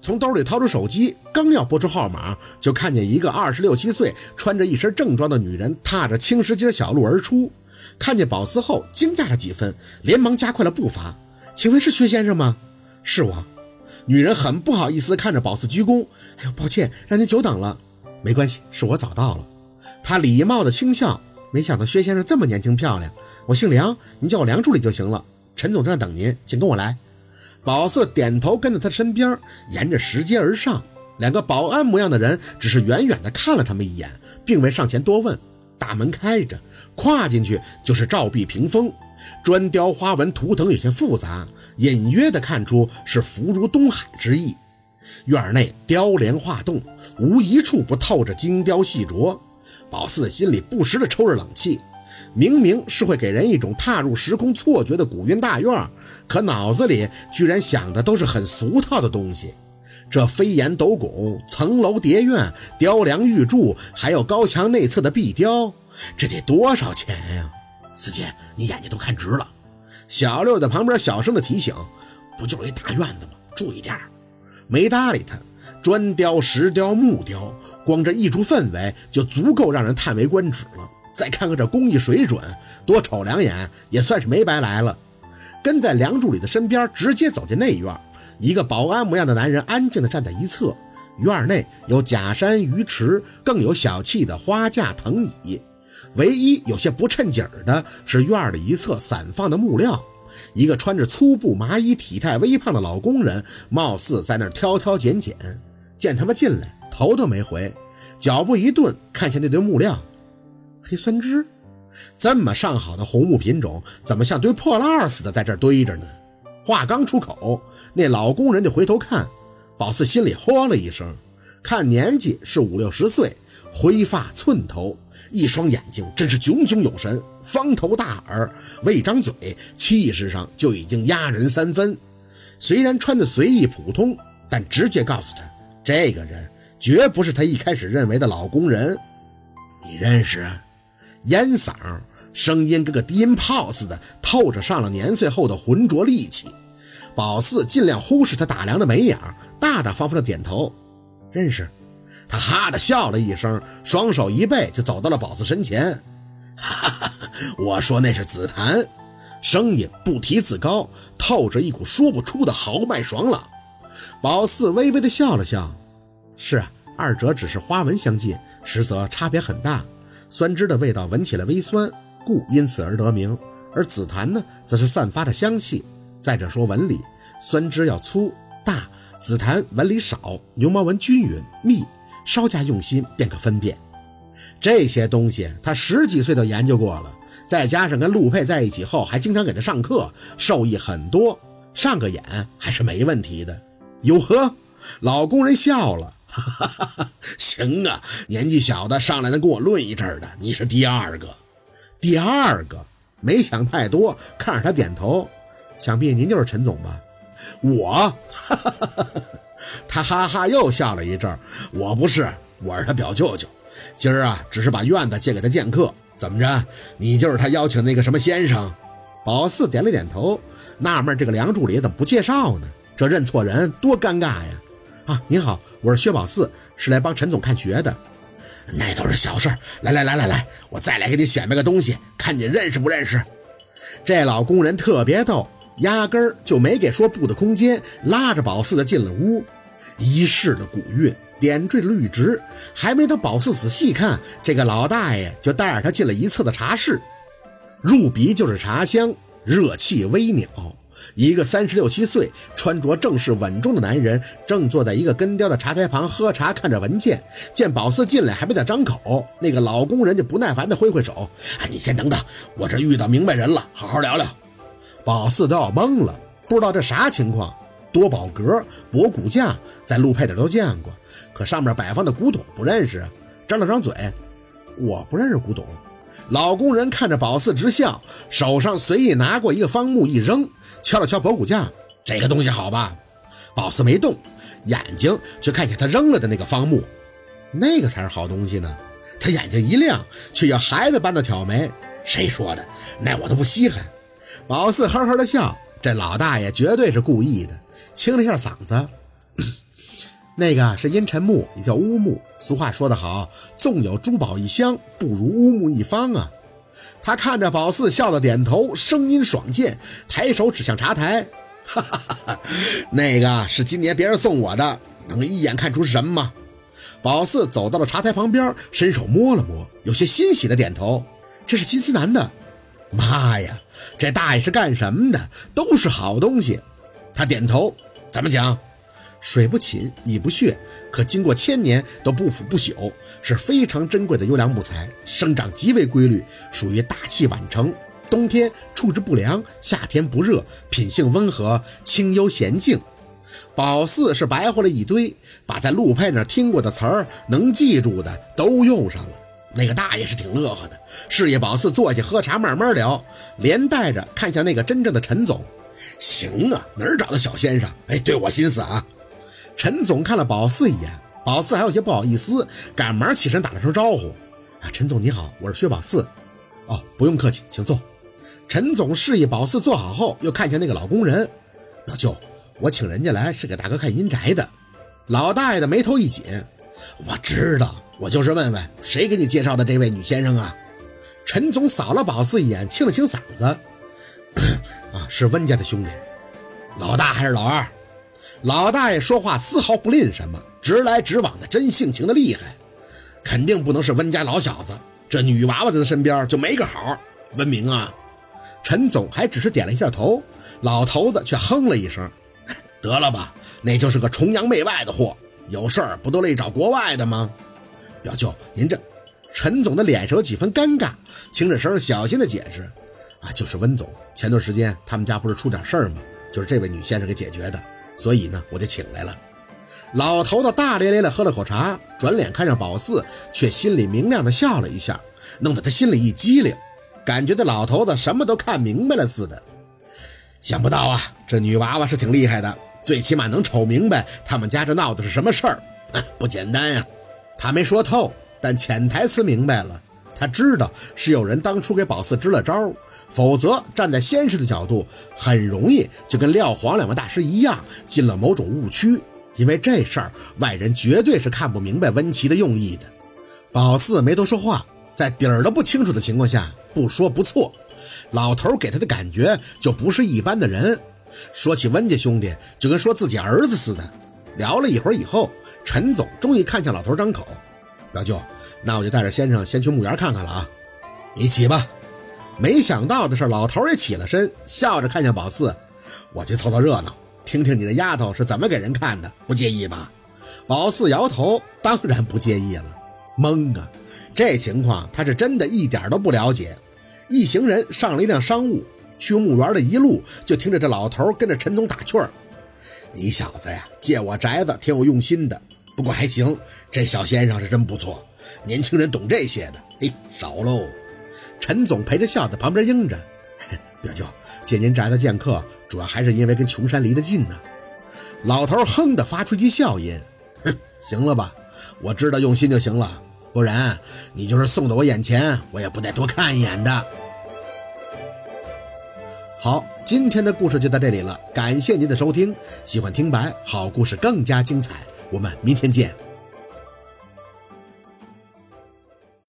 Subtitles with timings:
[0.00, 7.50] 从兜里掏出手机，刚要拨出号码，就看见一个二十六七岁、穿着一身正装的女人踏着青石阶小路而出。
[7.98, 11.16] 看见宝斯后，惊讶了几分，连忙加快了步伐。
[11.56, 12.56] 请问是薛先生吗？
[13.02, 13.44] 是我。
[14.06, 16.06] 女人很不好意思看着宝斯鞠躬。
[16.36, 17.78] 哎呦，抱歉，让您久等了。
[18.22, 19.46] 没关系，是我早到了。
[20.02, 21.20] 他礼貌的轻笑。
[21.50, 23.10] 没想到薛先生这么年轻漂亮。
[23.46, 25.24] 我姓梁，您叫我梁助理就行了。
[25.56, 26.98] 陈总正在等您，请跟我来。
[27.68, 29.38] 宝四点头，跟在他身边，
[29.72, 30.82] 沿着石阶而上。
[31.18, 34.10] 两个保安模样的人只是远远地看了他们一眼，
[34.42, 35.38] 并未上前多问。
[35.78, 36.58] 大门开着，
[36.94, 38.90] 跨进去就是照壁屏风，
[39.44, 41.46] 砖雕花纹图腾有些复杂，
[41.76, 44.56] 隐约的看出是福如东海之意。
[45.26, 46.80] 院内雕梁画栋，
[47.18, 49.38] 无一处不透着精雕细琢。
[49.90, 51.78] 宝四心里不时的抽着冷气。
[52.34, 55.88] 明明是会给人一种踏入时空错觉的古韵大院，
[56.26, 59.54] 可脑子里居然想的都是很俗套的东西。
[60.10, 65.72] 这飞檐斗拱、层楼叠院、雕梁玉柱，还有高墙内侧的壁雕，
[66.16, 67.52] 这得多少钱呀？
[67.96, 69.46] 四姐，你眼睛都看直了。
[70.06, 71.74] 小六在旁边小声的提醒
[72.38, 73.32] ：“不就是一大院子吗？
[73.54, 73.94] 注意点
[74.66, 75.38] 没搭理他。
[75.82, 80.88] 砖雕、石雕、木雕，光这一处氛围就足够让人叹为观止了。
[81.18, 82.40] 再看看这工艺水准，
[82.86, 84.96] 多瞅两眼也算是没白来了。
[85.64, 87.92] 跟在梁助理的身边，直接走进内院。
[88.38, 90.72] 一个保安模样的男人安静地站在一侧。
[91.18, 95.60] 院内有假山、鱼池，更有小气的花架、藤椅。
[96.14, 100.00] 唯一有些不称景的是院里一侧散放的木料。
[100.54, 105.34] 一个穿着粗布麻衣、体态微胖的老工人，貌似在那儿挑挑拣拣。
[105.98, 107.74] 见他们进来，头都没回，
[108.20, 110.00] 脚步一顿，看向那堆木料。
[110.88, 111.46] 黑酸枝，
[112.16, 116.06] 这么上好的红木品种，怎么像堆破烂似的在这堆着呢？
[116.64, 117.60] 话刚出口，
[117.92, 119.28] 那老工人就回头看，
[119.76, 121.14] 宝四心里豁了一声。
[121.62, 123.36] 看年纪是五六十岁，
[123.70, 124.96] 灰发寸头，
[125.30, 128.50] 一双眼睛真是炯炯有神，方头大耳，
[128.84, 129.34] 未张嘴，
[129.76, 131.98] 气势上就已经压人三分。
[132.58, 134.16] 虽然穿的随意普通，
[134.48, 135.42] 但直觉告诉他，
[135.84, 136.50] 这个人
[136.80, 138.96] 绝不是他一开始认为的老工人。
[139.84, 140.46] 你认识？
[141.28, 141.72] 烟嗓，
[142.32, 146.48] 声音跟个低音炮似的，透着上了年岁后的浑浊戾气。
[147.14, 149.18] 宝四尽量忽视他打量的眉眼，
[149.58, 150.72] 大大方方的点头，
[151.32, 151.68] 认识。
[152.28, 156.02] 他哈的笑了一声，双手一背就走到了宝四身前。
[156.56, 157.12] 哈哈，
[157.58, 158.86] 我说那是紫檀，
[159.40, 163.42] 声音不提自高，透着一股说不出的豪迈爽朗。
[164.22, 165.74] 宝四微微的笑了笑，
[166.36, 169.84] 是啊，二者只是花纹相近，实则差别很大。
[170.28, 171.90] 酸枝的味道闻起来微酸，
[172.24, 173.36] 故因此而得名。
[173.74, 175.84] 而紫檀呢，则是散发着香气。
[176.18, 176.98] 再者说纹理，
[177.40, 178.32] 酸枝要粗
[178.64, 178.88] 大，
[179.20, 181.84] 紫檀纹理少，牛毛纹均匀密，
[182.24, 183.76] 稍加用心便可分辨。
[184.60, 187.14] 这些东西他十几岁都研究过了，
[187.46, 191.38] 再加上跟陆佩在一起后，还经常给他上课，受益很多，
[191.72, 192.22] 上个眼
[192.58, 193.62] 还是没问题的。
[194.02, 194.54] 哟呵，
[195.00, 196.14] 老工人笑了。
[196.26, 201.34] 哈哈哈哈行啊，年纪小的上来能跟我论一阵的，你是第二个，
[202.00, 202.84] 第二个，
[203.20, 205.28] 没想太多，看着他点头，
[205.78, 207.00] 想必您就是陈总吧？
[207.60, 207.92] 我，
[208.32, 209.12] 哈哈哈哈
[209.86, 211.38] 他哈哈又笑了一阵，
[211.72, 213.48] 我不是，我是他表舅舅，
[213.96, 216.64] 今儿啊，只是把院子借给他见客，怎么着？
[216.96, 218.72] 你就是他邀请那个什么先生？
[219.24, 220.40] 宝四点了点头，
[220.78, 222.66] 纳闷这个梁助理怎么不介绍呢？
[222.96, 224.48] 这认错人多尴尬呀！
[225.08, 227.96] 啊，您好，我是薛宝四，是来帮陈总看学的。
[228.74, 229.48] 那都是小事。
[229.80, 233.24] 来来来来来，我再来给你显摆个东西，看你认识不认识。
[234.04, 235.48] 这老工人特别逗，
[235.78, 239.42] 压根儿就没给说不的空间，拉着宝四的进了屋。
[239.96, 242.38] 一室的古韵，点缀绿植，
[242.74, 247.00] 还没等宝四仔细看，这个老大爷就带着他进了一侧的茶室。
[247.80, 250.46] 入鼻就是茶香，热气微袅。
[251.14, 257.22] 一个三十六七岁、穿着正式稳重的男人，正坐在一个根雕的茶台旁喝茶，看着文件。
[257.54, 261.28] 见宝四进来，还没等张口，那个老工人就不耐烦地挥挥手
[261.60, 262.18] ：“哎，你先等等，
[262.56, 264.26] 我这遇到明白人了，好好聊聊。”
[265.04, 266.18] 宝四都要懵了，
[266.48, 267.54] 不知道这啥情况。
[267.90, 268.62] 多宝阁、
[268.92, 269.56] 博古架，
[269.86, 270.92] 在陆佩那都见过，
[271.32, 273.04] 可上面摆放的古董不认识。
[273.46, 273.94] 张了张嘴
[274.78, 275.64] ：“我不认识古董。”
[276.28, 280.46] 老工人看着宝四直笑，手上随意拿过一个方木一扔。
[280.82, 281.70] 敲了敲博古架，
[282.04, 282.96] 这个东西好吧？
[283.54, 284.16] 宝四没动，
[284.66, 286.82] 眼睛却看见他扔了的那个方木，
[287.52, 288.76] 那个才是好东西呢。
[289.20, 291.68] 他眼睛一亮，却要孩子般的挑眉
[292.04, 292.64] ：“谁说的？
[293.00, 293.84] 那我都不稀罕。”
[294.46, 297.58] 宝四呵呵的笑，这老大爷绝对是故意的，
[297.94, 298.88] 清了一下嗓子
[300.36, 302.22] ：“那个是阴沉木，也叫乌木。
[302.38, 306.30] 俗话说得好，纵有珠宝一箱，不如乌木一方啊。
[307.02, 309.78] 他看着宝四，笑着点头，声音爽健，
[310.08, 311.26] 抬手指向茶台
[311.64, 312.40] ：“哈 哈哈哈，
[312.92, 314.78] 那个是今年别人送我的，
[315.08, 316.32] 能一眼看出是什么吗？”
[317.00, 321.04] 宝四走到了茶台旁边，伸手摸了摸，有些欣喜的点头
[321.46, 322.30] ：“这是金丝楠的。”
[322.90, 323.58] 妈呀，
[323.96, 325.28] 这大爷是干什么的？
[325.54, 326.60] 都是好东西。
[327.14, 327.74] 他点头
[328.12, 328.58] ：“怎么讲？
[329.20, 330.56] 水不侵，蚁不血，
[330.90, 337.72] 可经过千年都不腐不朽，是非常珍贵的优良木材，生长极为规律，属于大器晚成。
[338.10, 342.80] 冬天处置不良，夏天不热，品性温和，清幽娴静。”
[343.54, 349.10] 宝四是白话了一堆，把在陆佩那听过的词儿、能记住的都用上了。
[349.54, 350.80] 那个大爷是挺乐呵的，
[351.10, 353.04] 示意宝四坐下喝茶，慢慢聊，
[353.36, 355.44] 连带着看向那个真正的陈总。
[355.98, 357.68] 行啊，哪儿找的小先生？
[357.88, 358.86] 哎，对我心思啊。
[359.58, 360.88] 陈总看了宝四一眼，
[361.24, 362.46] 宝四还有些不好意思，
[362.76, 364.14] 赶忙起身打了声招呼
[364.62, 366.06] ：“啊，陈总你好，我是薛宝四。”
[366.66, 367.76] 哦，不用客气，请坐。
[368.46, 371.28] 陈总示意宝四坐好后，又看向那个老工人
[371.86, 372.16] ：“老舅。”
[372.60, 374.48] 我请人家来是给大哥看阴宅的，
[375.06, 376.24] 老大爷的眉头一紧。
[377.04, 380.54] 我知道，我就是问问谁给你介绍的这位女先生啊？
[381.26, 383.44] 陈总扫了宝四一眼，清了清嗓子，
[384.92, 385.90] 啊，是温家的兄弟。
[386.78, 387.66] 老大还是老二？
[388.42, 392.56] 老大爷说话丝毫不吝什么，直来直往的，真性情的厉害。
[393.24, 396.98] 肯定不能是温家老小子，这女娃娃在他身边就没个好。
[397.36, 397.92] 文明啊！
[398.62, 400.22] 陈总还只是点了一下头，
[400.62, 402.10] 老头子却哼了一声。
[402.80, 405.16] 得了吧，那就是个崇洋媚外的货，
[405.48, 407.30] 有事儿不都得找国外的吗？
[408.02, 408.80] 表舅，您这……
[409.34, 410.92] 陈总的脸上有几分尴尬，
[411.32, 412.62] 轻着声小心的解释
[413.20, 415.96] ：“啊，就是温总，前段时间他们家不是出点事儿吗？
[416.32, 417.62] 就是这位女先生给解决的，
[417.98, 419.14] 所以呢，我就请来了。”
[419.94, 425.00] 老头子大咧咧的喝了口茶，转脸看上宝四，却心里明亮的笑了一下，
[425.40, 426.54] 弄得他心里一激灵，
[427.06, 429.42] 感觉这老头子什么都看明白了似的。
[430.42, 432.58] 想不到啊，这女娃娃是挺厉害的。
[432.84, 435.62] 最起码能瞅明白他们家这闹的是什么事儿，
[436.18, 436.86] 不简单呀。
[437.38, 439.80] 他没说透，但潜台词明白了。
[440.14, 442.72] 他知道是有人当初给宝四支了招，
[443.10, 449.00] 否则站在先生的角度，很容易就跟廖黄两位大师一样进了某种误区。
[449.36, 452.82] 因为这事儿，外人绝对是看不明白温琪的用意的。
[453.52, 454.66] 宝四没多说话，
[454.96, 457.54] 在底儿都不清楚的情况下，不说不错。
[458.10, 460.78] 老头给他的感觉就不是一般的人。
[461.32, 463.88] 说起温家兄弟，就跟说自己儿子似的。
[464.36, 465.30] 聊了一会儿以后，
[465.64, 467.26] 陈总终于看向老头张口
[467.92, 468.20] ：“老舅，
[468.62, 470.48] 那我就带着先生先去墓园看看了啊，
[471.14, 471.66] 你起吧。”
[472.38, 475.54] 没想到的是，老头也起了身，笑着看向宝四
[476.14, 476.94] ：“我去凑凑热闹，
[477.24, 479.90] 听听你这丫头是怎么给人看的，不介意吧？”
[480.46, 482.64] 宝四摇头，当然不介意了。
[483.18, 483.68] 懵啊，
[484.14, 486.56] 这情况他是真的一点都不了解。
[487.08, 488.64] 一行人上了一辆商务。
[489.00, 491.96] 去墓园的一路，就听着这老头跟着陈总打趣
[492.92, 495.40] ：“你小子呀，借我宅子挺有用心的。
[495.76, 496.36] 不过还行，
[496.72, 498.04] 这小先生是真不错，
[498.44, 499.62] 年轻人懂这些的。
[499.80, 500.66] 嘿，少喽。”
[501.40, 502.98] 陈总陪着笑在旁边应着
[503.82, 504.04] ：“表舅，
[504.44, 507.38] 借您宅子见客，主要还是因为跟琼山离得近呢。”
[508.24, 509.98] 老头哼的发出一笑音
[510.44, 511.34] ：“哼，行了吧，
[511.80, 513.00] 我知道用心就行了，
[513.32, 513.78] 不然
[514.12, 516.86] 你就是送到我眼前，我也不带多看一眼的。”
[519.40, 522.34] 好，今天的故事就到这里了，感谢您的收听。
[522.64, 524.74] 喜欢听白，好故事更加精彩，
[525.12, 526.07] 我们明天见。